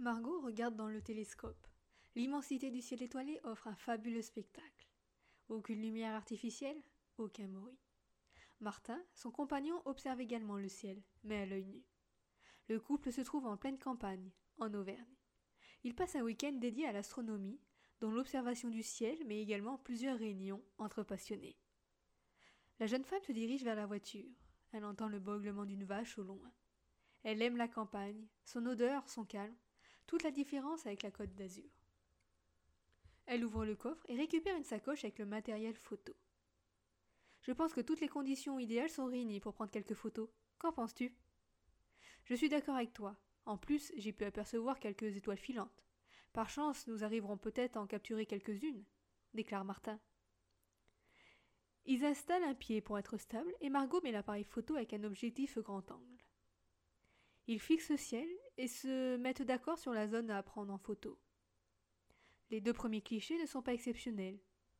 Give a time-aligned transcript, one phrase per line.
[0.00, 1.66] Margot regarde dans le télescope.
[2.14, 4.88] L'immensité du ciel étoilé offre un fabuleux spectacle.
[5.50, 6.82] Aucune lumière artificielle,
[7.18, 7.78] aucun bruit.
[8.60, 11.84] Martin, son compagnon, observe également le ciel, mais à l'œil nu.
[12.68, 15.18] Le couple se trouve en pleine campagne, en Auvergne.
[15.84, 17.60] Il passe un week-end dédié à l'astronomie,
[18.00, 21.58] dont l'observation du ciel, mais également plusieurs réunions entre passionnés.
[22.78, 24.32] La jeune femme se dirige vers la voiture.
[24.72, 26.50] Elle entend le beuglement d'une vache au loin.
[27.22, 29.54] Elle aime la campagne, son odeur, son calme,
[30.10, 31.70] toute la différence avec la côte d'Azur.
[33.26, 36.12] Elle ouvre le coffre et récupère une sacoche avec le matériel photo.
[37.42, 40.28] Je pense que toutes les conditions idéales sont réunies pour prendre quelques photos.
[40.58, 41.14] Qu'en penses-tu?
[42.24, 43.16] Je suis d'accord avec toi.
[43.46, 45.86] En plus, j'ai pu apercevoir quelques étoiles filantes.
[46.32, 48.84] Par chance, nous arriverons peut-être à en capturer quelques-unes,
[49.32, 50.00] déclare Martin.
[51.84, 55.56] Ils installent un pied pour être stable et Margot met l'appareil photo avec un objectif
[55.58, 56.24] grand angle.
[57.50, 58.28] Ils fixent le ciel
[58.58, 61.18] et se mettent d'accord sur la zone à prendre en photo.
[62.52, 64.38] Les deux premiers clichés ne sont pas exceptionnels,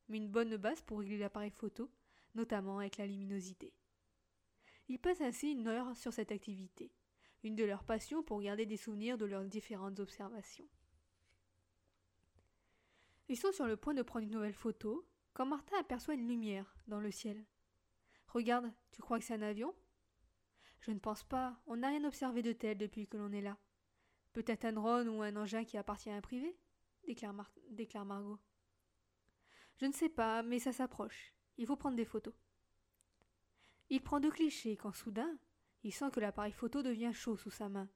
[0.09, 1.91] mais une bonne base pour régler l'appareil photo
[2.37, 3.75] notamment avec la luminosité.
[4.87, 6.93] Ils passent ainsi une heure sur cette activité,
[7.43, 10.69] une de leurs passions pour garder des souvenirs de leurs différentes observations.
[13.29, 16.73] Ils sont sur le point de prendre une nouvelle photo quand Martin aperçoit une lumière
[16.87, 17.45] dans le ciel.
[18.29, 19.75] Regarde, tu crois que c'est un avion?
[20.81, 23.59] Je ne pense pas, on n'a rien observé de tel depuis que l'on est là.
[24.33, 26.57] Peut-être un drone ou un engin qui appartient à un privé
[27.71, 28.39] déclare, Margot.
[29.79, 31.35] Je ne sais pas, mais ça s'approche.
[31.57, 32.35] Il faut prendre des photos.
[33.89, 35.39] Il prend deux clichés quand soudain,
[35.83, 37.89] il sent que l'appareil photo devient chaud sous sa main.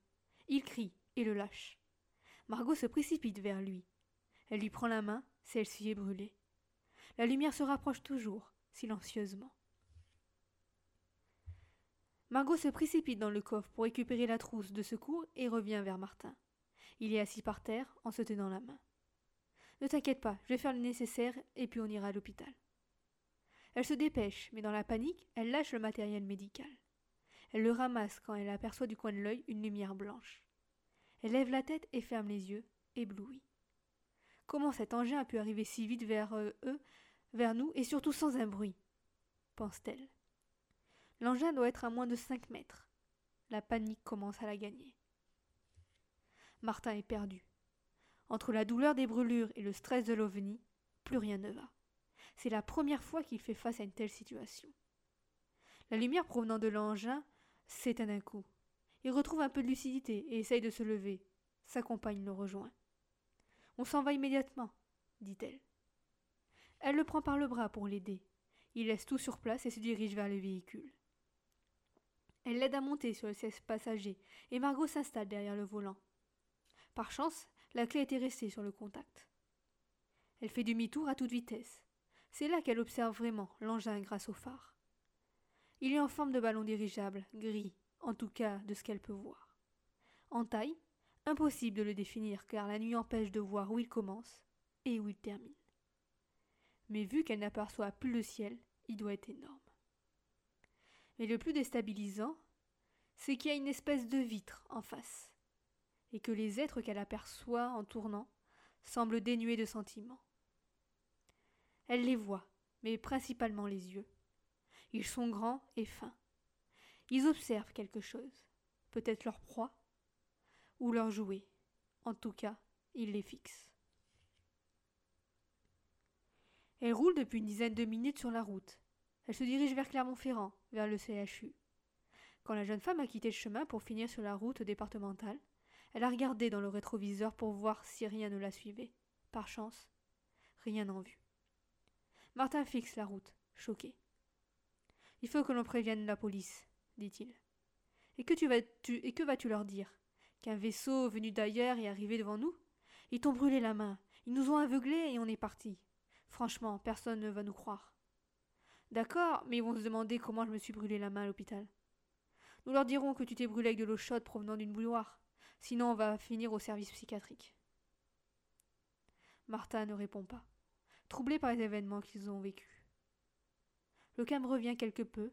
[0.48, 1.78] Il crie et le lâche.
[2.48, 3.84] Margot se précipite vers lui.
[4.50, 6.34] Elle lui prend la main, celle-ci est brûlée.
[7.18, 9.54] La lumière se rapproche toujours, silencieusement.
[12.34, 15.98] Margot se précipite dans le coffre pour récupérer la trousse de secours et revient vers
[15.98, 16.34] Martin.
[16.98, 18.80] Il est assis par terre en se tenant la main.
[19.80, 22.52] Ne t'inquiète pas, je vais faire le nécessaire et puis on ira à l'hôpital.
[23.76, 26.66] Elle se dépêche, mais dans la panique, elle lâche le matériel médical.
[27.52, 30.42] Elle le ramasse quand elle aperçoit du coin de l'œil une lumière blanche.
[31.22, 33.44] Elle lève la tête et ferme les yeux, éblouie.
[34.46, 36.80] Comment cet engin a pu arriver si vite vers euh, eux,
[37.32, 38.74] vers nous, et surtout sans un bruit?
[39.54, 40.08] pense-t-elle.
[41.24, 42.86] L'engin doit être à moins de cinq mètres.
[43.48, 44.94] La panique commence à la gagner.
[46.60, 47.46] Martin est perdu.
[48.28, 50.60] Entre la douleur des brûlures et le stress de l'ovni,
[51.02, 51.72] plus rien ne va.
[52.36, 54.68] C'est la première fois qu'il fait face à une telle situation.
[55.90, 57.24] La lumière provenant de l'engin
[57.68, 58.44] s'éteint d'un coup.
[59.02, 61.24] Il retrouve un peu de lucidité et essaye de se lever.
[61.64, 62.70] Sa compagne le rejoint.
[63.78, 64.74] On s'en va immédiatement,
[65.22, 65.62] dit-elle.
[66.80, 68.22] Elle le prend par le bras pour l'aider.
[68.74, 70.92] Il laisse tout sur place et se dirige vers le véhicule.
[72.44, 74.18] Elle l'aide à monter sur le siège passager
[74.50, 75.96] et Margot s'installe derrière le volant.
[76.94, 79.26] Par chance, la clé était restée sur le contact.
[80.40, 81.82] Elle fait demi-tour à toute vitesse.
[82.30, 84.74] C'est là qu'elle observe vraiment l'engin grâce au phare.
[85.80, 89.12] Il est en forme de ballon dirigeable, gris, en tout cas de ce qu'elle peut
[89.12, 89.56] voir.
[90.30, 90.76] En taille,
[91.26, 94.42] impossible de le définir car la nuit empêche de voir où il commence
[94.84, 95.54] et où il termine.
[96.88, 99.58] Mais vu qu'elle n'aperçoit plus le ciel, il doit être énorme.
[101.18, 102.36] Mais le plus déstabilisant,
[103.16, 105.30] c'est qu'il y a une espèce de vitre en face,
[106.12, 108.28] et que les êtres qu'elle aperçoit en tournant
[108.82, 110.20] semblent dénués de sentiments.
[111.86, 112.46] Elle les voit,
[112.82, 114.06] mais principalement les yeux.
[114.92, 116.14] Ils sont grands et fins.
[117.10, 118.46] Ils observent quelque chose,
[118.90, 119.76] peut-être leur proie,
[120.80, 121.46] ou leur jouet.
[122.04, 122.58] En tout cas,
[122.94, 123.70] ils les fixent.
[126.80, 128.78] Elle roule depuis une dizaine de minutes sur la route.
[129.26, 131.54] Elle se dirige vers Clermont-Ferrand, vers le CHU.
[132.42, 135.38] Quand la jeune femme a quitté le chemin pour finir sur la route départementale,
[135.94, 138.92] elle a regardé dans le rétroviseur pour voir si rien ne la suivait.
[139.32, 139.88] Par chance,
[140.60, 141.18] rien en vue.
[142.34, 143.94] Martin fixe la route, choqué.
[145.22, 146.68] Il faut que l'on prévienne la police,
[146.98, 147.32] dit-il.
[148.18, 149.88] Et que tu vas tu vas-tu leur dire?
[150.42, 152.54] Qu'un vaisseau venu d'ailleurs est arrivé devant nous?
[153.10, 155.78] Ils t'ont brûlé la main, ils nous ont aveuglés et on est parti.
[156.28, 157.93] Franchement, personne ne va nous croire.
[158.94, 161.66] D'accord, mais ils vont se demander comment je me suis brûlé la main à l'hôpital.
[162.64, 165.20] Nous leur dirons que tu t'es brûlé avec de l'eau chaude provenant d'une bouilloire.
[165.58, 167.56] Sinon, on va finir au service psychiatrique.
[169.48, 170.44] Martin ne répond pas
[171.08, 172.84] troublés par les événements qu'ils ont vécus.
[174.16, 175.32] Le calme revient quelque peu,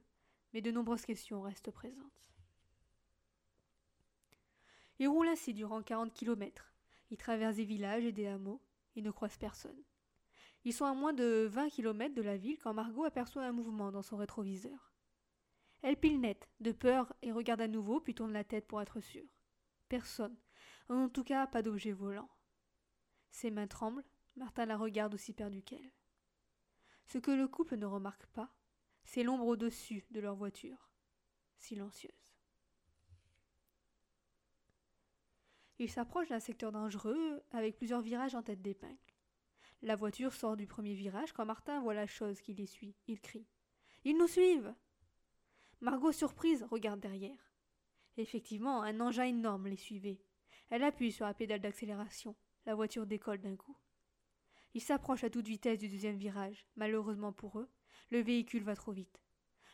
[0.54, 2.32] mais de nombreuses questions restent présentes.
[4.98, 6.74] Ils roulent ainsi durant quarante kilomètres.
[7.12, 8.60] Ils traversent des villages et des hameaux
[8.96, 9.84] et ne croisent personne.
[10.64, 13.92] Ils sont à moins de vingt kilomètres de la ville quand Margot aperçoit un mouvement
[13.92, 14.94] dans son rétroviseur.
[15.82, 19.00] Elle pile net, de peur, et regarde à nouveau, puis tourne la tête pour être
[19.00, 19.28] sûre.
[19.90, 20.38] Personne.
[20.90, 22.30] En tout cas, pas d'objet volant.
[23.32, 24.06] Ses mains tremblent,
[24.36, 25.92] Martin la regarde aussi perdu qu'elle.
[27.08, 28.54] Ce que le couple ne remarque pas,
[29.04, 30.92] c'est l'ombre au-dessus de leur voiture,
[31.58, 32.12] silencieuse.
[35.80, 39.11] Il s'approche d'un secteur dangereux avec plusieurs virages en tête d'épingle.
[39.84, 42.96] La voiture sort du premier virage quand Martin voit la chose qui les suit.
[43.08, 43.48] Il crie.
[44.04, 44.74] Ils nous suivent.
[45.80, 47.52] Margot, surprise, regarde derrière.
[48.18, 50.22] Effectivement, un engin énorme les suivait.
[50.70, 52.36] Elle appuie sur la pédale d'accélération.
[52.68, 53.76] La voiture décolle d'un coup.
[54.76, 56.68] Ils s'approchent à toute vitesse du deuxième virage.
[56.76, 57.70] Malheureusement pour eux,
[58.12, 59.20] le véhicule va trop vite.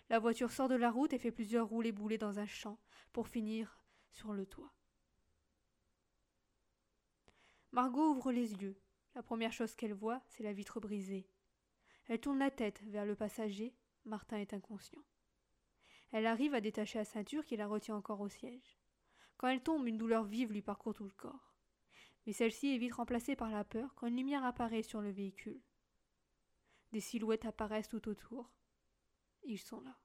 [0.09, 2.79] La voiture sort de la route et fait plusieurs roulés boulés dans un champ
[3.11, 3.81] pour finir
[4.11, 4.73] sur le toit.
[7.73, 8.79] Margot ouvre les yeux.
[9.17, 11.27] La première chose qu'elle voit, c'est la vitre brisée.
[12.05, 13.75] Elle tourne la tête vers le passager.
[14.05, 15.01] Martin est inconscient.
[16.11, 18.77] Elle arrive à détacher la ceinture qui la retient encore au siège.
[19.37, 21.55] Quand elle tombe, une douleur vive lui parcourt tout le corps.
[22.27, 25.63] Mais celle-ci est vite remplacée par la peur quand une lumière apparaît sur le véhicule.
[26.91, 28.51] Des silhouettes apparaissent tout autour.
[29.41, 29.97] Ils sont là.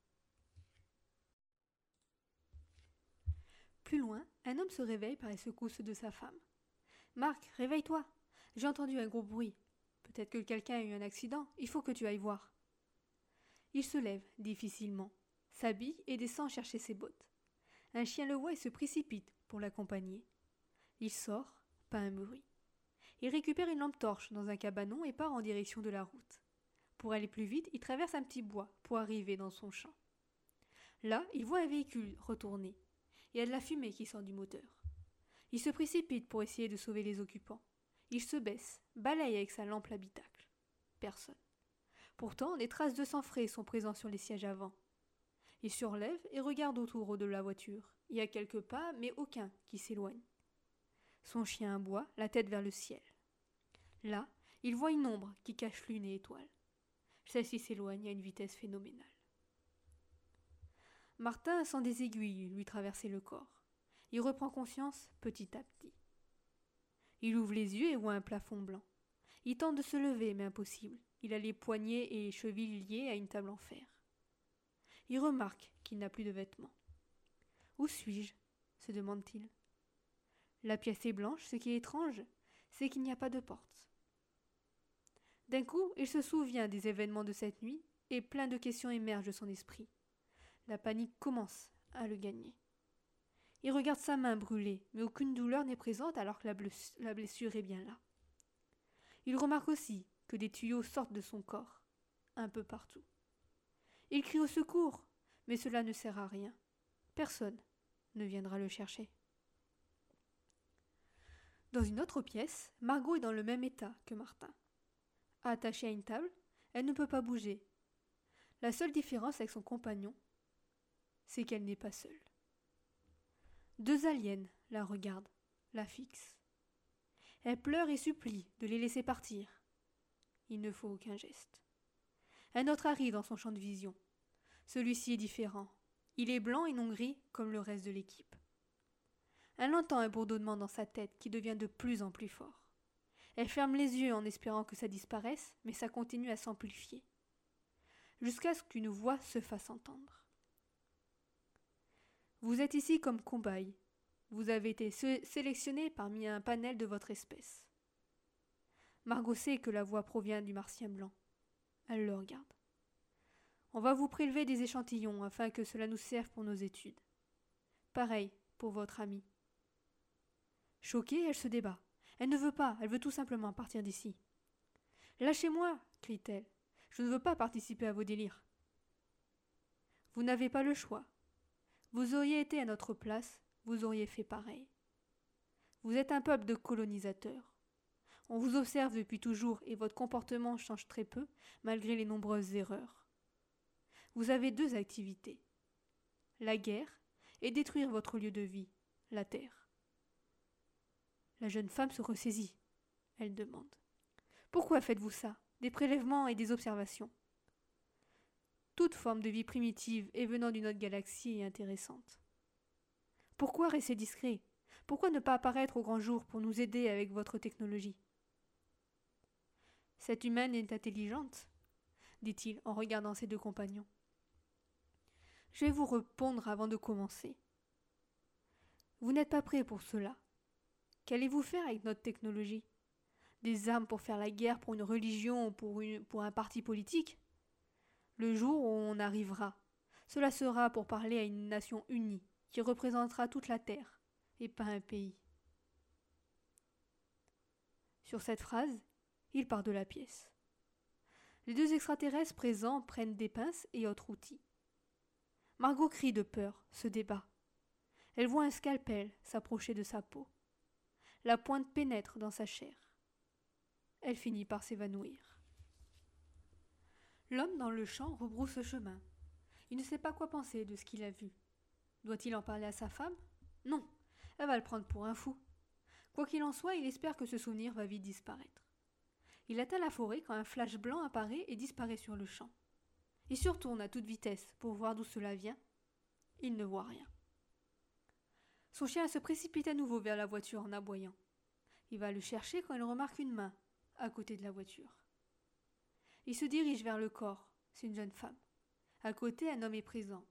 [3.85, 6.41] Plus loin, un homme se réveille par les secousses de sa femme.
[7.15, 8.07] Marc, réveille-toi.
[8.57, 9.55] J'ai entendu un gros bruit.
[10.03, 11.47] Peut-être que quelqu'un a eu un accident.
[11.59, 12.53] Il faut que tu ailles voir.
[13.75, 15.11] Il se lève, difficilement,
[15.51, 17.27] s'habille et descend chercher ses bottes.
[17.95, 20.25] Un chien le voit et se précipite pour l'accompagner.
[21.01, 21.55] Il sort,
[21.89, 22.45] pas un bruit.
[23.23, 26.43] Il récupère une lampe torche dans un cabanon et part en direction de la route.
[26.99, 29.95] Pour aller plus vite, il traverse un petit bois pour arriver dans son champ.
[31.03, 32.77] Là, il voit un véhicule retourner.
[33.33, 34.63] Il y a de la fumée qui sort du moteur.
[35.51, 37.61] Il se précipite pour essayer de sauver les occupants.
[38.13, 40.47] Il se baisse, balaye avec sa lampe l'habitacle.
[41.01, 41.35] Personne.
[42.19, 44.75] Pourtant, des traces de sang frais sont présentes sur les sièges avant.
[45.63, 47.95] Il surlève et regarde autour de la voiture.
[48.11, 50.21] Il y a quelques pas, mais aucun qui s'éloigne.
[51.25, 53.01] Son chien aboie, la tête vers le ciel.
[54.03, 54.29] Là,
[54.63, 56.51] il voit une ombre qui cache lune et étoile.
[57.25, 59.07] Celle-ci s'éloigne à une vitesse phénoménale.
[61.17, 63.63] Martin sent des aiguilles lui traverser le corps.
[64.11, 65.95] Il reprend conscience petit à petit.
[67.23, 68.83] Il ouvre les yeux et voit un plafond blanc.
[69.45, 70.99] Il tente de se lever, mais impossible.
[71.23, 73.87] Il a les poignets et les chevilles liés à une table en fer.
[75.09, 76.73] Il remarque qu'il n'a plus de vêtements.
[77.79, 78.35] Où suis-je?
[78.79, 79.49] se demande-t-il.
[80.65, 82.23] La pièce est blanche, ce qui est étrange,
[82.71, 83.79] c'est qu'il n'y a pas de porte.
[85.49, 89.27] D'un coup, il se souvient des événements de cette nuit, et plein de questions émergent
[89.27, 89.89] de son esprit.
[90.69, 92.55] La panique commence à le gagner.
[93.63, 97.63] Il regarde sa main brûlée, mais aucune douleur n'est présente alors que la blessure est
[97.63, 97.99] bien là.
[99.25, 101.81] Il remarque aussi que des tuyaux sortent de son corps,
[102.37, 103.05] un peu partout.
[104.11, 105.05] Il crie au secours,
[105.47, 106.53] mais cela ne sert à rien.
[107.15, 107.59] Personne
[108.15, 109.11] ne viendra le chercher.
[111.73, 114.53] Dans une autre pièce, Margot est dans le même état que Martin.
[115.45, 116.31] Attachée à une table,
[116.73, 117.65] elle ne peut pas bouger.
[118.61, 120.15] La seule différence avec son compagnon,
[121.27, 122.21] c'est qu'elle n'est pas seule.
[123.79, 125.29] Deux aliens la regardent,
[125.73, 126.37] la fixent.
[127.45, 129.49] Elle pleure et supplie de les laisser partir.
[130.49, 131.63] Il ne faut aucun geste.
[132.55, 133.95] Un autre arrive dans son champ de vision.
[134.67, 135.73] Celui-ci est différent.
[136.17, 138.37] Il est blanc et non gris comme le reste de l'équipe.
[139.57, 142.63] Elle entend un bourdonnement dans sa tête qui devient de plus en plus fort.
[143.37, 147.03] Elle ferme les yeux en espérant que ça disparaisse, mais ça continue à s'amplifier.
[148.21, 150.22] Jusqu'à ce qu'une voix se fasse entendre.
[152.43, 153.75] Vous êtes ici comme cobaye.
[154.31, 157.65] Vous avez été sélectionné parmi un panel de votre espèce.
[159.05, 161.13] Margot sait que la voix provient du martien blanc.
[161.89, 162.53] Elle le regarde.
[163.75, 167.01] On va vous prélever des échantillons afin que cela nous serve pour nos études.
[167.93, 169.25] Pareil pour votre amie.
[170.81, 171.79] Choquée, elle se débat.
[172.19, 174.17] Elle ne veut pas, elle veut tout simplement partir d'ici.
[175.21, 176.47] Lâchez-moi, crie-t-elle.
[176.91, 178.43] Je ne veux pas participer à vos délires.
[180.15, 181.05] Vous n'avez pas le choix.
[181.93, 184.67] Vous auriez été à notre place, vous auriez fait pareil.
[185.83, 187.55] Vous êtes un peuple de colonisateurs.
[188.29, 191.29] On vous observe depuis toujours et votre comportement change très peu,
[191.65, 193.07] malgré les nombreuses erreurs.
[194.15, 195.43] Vous avez deux activités
[196.43, 197.01] la guerre
[197.41, 198.69] et détruire votre lieu de vie,
[199.11, 199.69] la terre.
[201.41, 202.57] La jeune femme se ressaisit.
[203.19, 203.75] Elle demande
[204.51, 205.37] Pourquoi faites-vous ça?
[205.61, 207.11] Des prélèvements et des observations
[208.75, 212.21] toute forme de vie primitive et venant d'une autre galaxie est intéressante.
[213.37, 214.41] Pourquoi rester discret?
[214.87, 217.97] Pourquoi ne pas apparaître au grand jour pour nous aider avec votre technologie?
[219.99, 221.47] Cette humaine est intelligente,
[222.23, 223.87] dit-il en regardant ses deux compagnons.
[225.53, 227.37] Je vais vous répondre avant de commencer.
[229.01, 230.17] Vous n'êtes pas prêt pour cela.
[231.05, 232.65] Qu'allez-vous faire avec notre technologie?
[233.43, 237.19] Des armes pour faire la guerre pour une religion ou pour, pour un parti politique?
[238.17, 239.57] Le jour où on arrivera,
[240.07, 244.01] cela sera pour parler à une nation unie qui représentera toute la Terre
[244.41, 245.17] et pas un pays.
[248.05, 248.81] Sur cette phrase,
[249.33, 250.31] il part de la pièce.
[251.47, 254.43] Les deux extraterrestres présents prennent des pinces et autres outils.
[255.59, 257.27] Margot crie de peur, se débat.
[258.17, 260.29] Elle voit un scalpel s'approcher de sa peau.
[261.25, 262.75] La pointe pénètre dans sa chair.
[264.03, 265.32] Elle finit par s'évanouir.
[267.33, 269.01] L'homme dans le champ rebrousse chemin.
[269.71, 271.33] Il ne sait pas quoi penser de ce qu'il a vu.
[272.05, 273.15] Doit-il en parler à sa femme?
[273.65, 273.83] Non,
[274.37, 275.35] elle va le prendre pour un fou.
[276.13, 278.63] Quoi qu'il en soit, il espère que ce souvenir va vite disparaître.
[279.49, 282.51] Il atteint la forêt quand un flash blanc apparaît et disparaît sur le champ.
[283.31, 285.57] Il se retourne à toute vitesse pour voir d'où cela vient.
[286.41, 287.07] Il ne voit rien.
[288.73, 291.15] Son chien se précipite à nouveau vers la voiture en aboyant.
[291.93, 293.55] Il va le chercher quand il remarque une main
[293.97, 295.02] à côté de la voiture.
[296.27, 297.49] Il se dirige vers le corps.
[297.73, 298.37] C'est une jeune femme.
[299.03, 300.25] À côté, un homme est présent.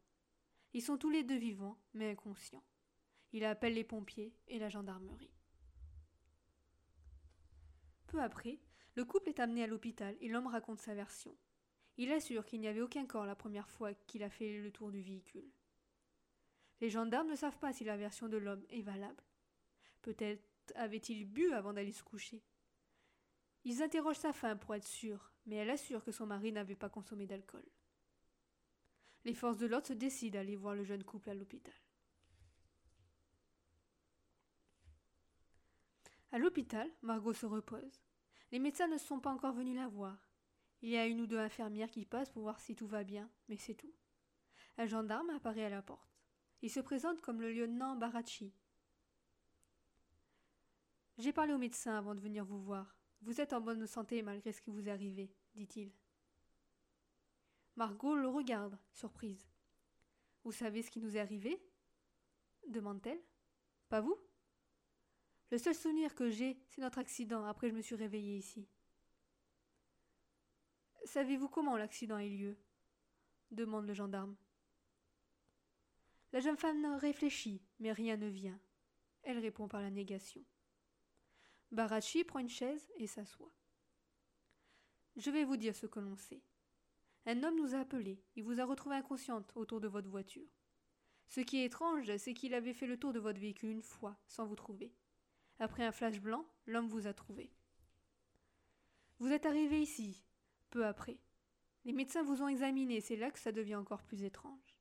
[0.73, 2.63] Ils sont tous les deux vivants, mais inconscients.
[3.33, 5.33] Il appelle les pompiers et la gendarmerie.
[8.07, 8.59] Peu après,
[8.95, 11.37] le couple est amené à l'hôpital et l'homme raconte sa version.
[11.97, 14.91] Il assure qu'il n'y avait aucun corps la première fois qu'il a fait le tour
[14.91, 15.49] du véhicule.
[16.79, 19.23] Les gendarmes ne savent pas si la version de l'homme est valable.
[20.01, 20.43] Peut-être
[20.75, 22.43] avait-il bu avant d'aller se coucher.
[23.63, 26.89] Ils interrogent sa femme pour être sûrs, mais elle assure que son mari n'avait pas
[26.89, 27.65] consommé d'alcool.
[29.23, 31.73] Les forces de l'ordre se décident à aller voir le jeune couple à l'hôpital.
[36.31, 38.01] À l'hôpital, Margot se repose.
[38.51, 40.17] Les médecins ne sont pas encore venus la voir.
[40.81, 43.29] Il y a une ou deux infirmières qui passent pour voir si tout va bien,
[43.47, 43.93] mais c'est tout.
[44.77, 46.09] Un gendarme apparaît à la porte.
[46.61, 48.53] Il se présente comme le lieutenant Baracci.
[51.17, 53.00] J'ai parlé au médecin avant de venir vous voir.
[53.21, 55.91] Vous êtes en bonne santé malgré ce qui vous est arrivé, dit-il.
[57.75, 59.47] Margot le regarde, surprise.
[60.43, 61.61] Vous savez ce qui nous est arrivé
[62.67, 63.21] demande-t-elle.
[63.89, 64.17] Pas vous?
[65.51, 68.67] Le seul souvenir que j'ai, c'est notre accident, après je me suis réveillée ici.
[71.05, 72.57] Savez-vous comment l'accident a eu lieu?
[73.51, 74.35] demande le gendarme.
[76.31, 78.59] La jeune femme réfléchit, mais rien ne vient.
[79.23, 80.45] Elle répond par la négation.
[81.71, 83.53] Barachi prend une chaise et s'assoit.
[85.15, 86.41] Je vais vous dire ce que l'on sait.
[87.25, 88.21] Un homme nous a appelés.
[88.35, 90.49] Il vous a retrouvé inconsciente autour de votre voiture.
[91.27, 94.17] Ce qui est étrange, c'est qu'il avait fait le tour de votre véhicule une fois,
[94.27, 94.93] sans vous trouver.
[95.59, 97.53] Après un flash blanc, l'homme vous a trouvé.
[99.19, 100.25] Vous êtes arrivé ici,
[100.71, 101.19] peu après.
[101.85, 104.77] Les médecins vous ont examiné, c'est là que ça devient encore plus étrange.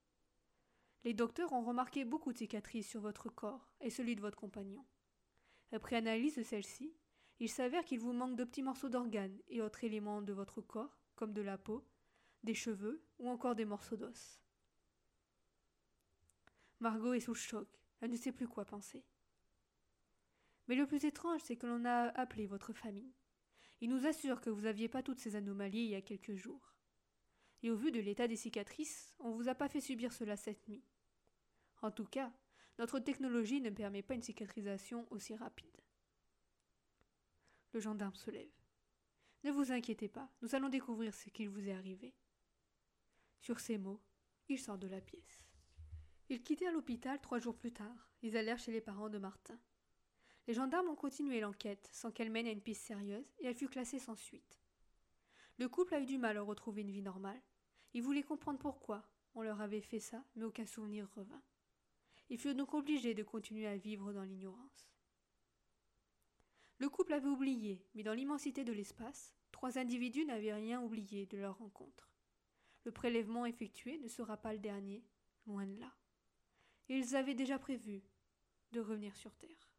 [1.04, 4.84] Les docteurs ont remarqué beaucoup de cicatrices sur votre corps et celui de votre compagnon.
[5.72, 6.94] Après analyse de celle-ci,
[7.38, 10.98] il s'avère qu'il vous manque de petits morceaux d'organes et autres éléments de votre corps,
[11.14, 11.86] comme de la peau,
[12.42, 14.40] des cheveux ou encore des morceaux d'os.
[16.80, 17.68] Margot est sous choc,
[18.00, 19.04] elle ne sait plus quoi penser.
[20.66, 23.12] Mais le plus étrange, c'est que l'on a appelé votre famille.
[23.80, 26.74] Il nous assure que vous n'aviez pas toutes ces anomalies il y a quelques jours.
[27.62, 30.36] Et au vu de l'état des cicatrices, on ne vous a pas fait subir cela
[30.36, 30.84] cette nuit.
[31.82, 32.32] En tout cas,
[32.78, 35.76] notre technologie ne permet pas une cicatrisation aussi rapide.
[37.72, 38.50] Le gendarme se lève.
[39.44, 42.14] Ne vous inquiétez pas, nous allons découvrir ce qu'il vous est arrivé.
[43.40, 44.00] Sur ces mots,
[44.48, 45.44] il sort de la pièce.
[46.28, 48.08] Ils quittèrent l'hôpital trois jours plus tard.
[48.22, 49.58] Ils allèrent chez les parents de Martin.
[50.46, 53.68] Les gendarmes ont continué l'enquête sans qu'elle mène à une piste sérieuse et elle fut
[53.68, 54.56] classée sans suite.
[55.58, 57.40] Le couple a eu du mal à retrouver une vie normale.
[57.94, 61.42] Ils voulaient comprendre pourquoi on leur avait fait ça, mais aucun souvenir revint.
[62.30, 64.90] Ils furent donc obligés de continuer à vivre dans l'ignorance.
[66.78, 71.36] Le couple avait oublié, mais dans l'immensité de l'espace, trois individus n'avaient rien oublié de
[71.36, 72.08] leur rencontre.
[72.84, 75.04] Le prélèvement effectué ne sera pas le dernier,
[75.46, 75.92] loin de là.
[76.88, 78.02] ils avaient déjà prévu
[78.72, 79.69] de revenir sur Terre.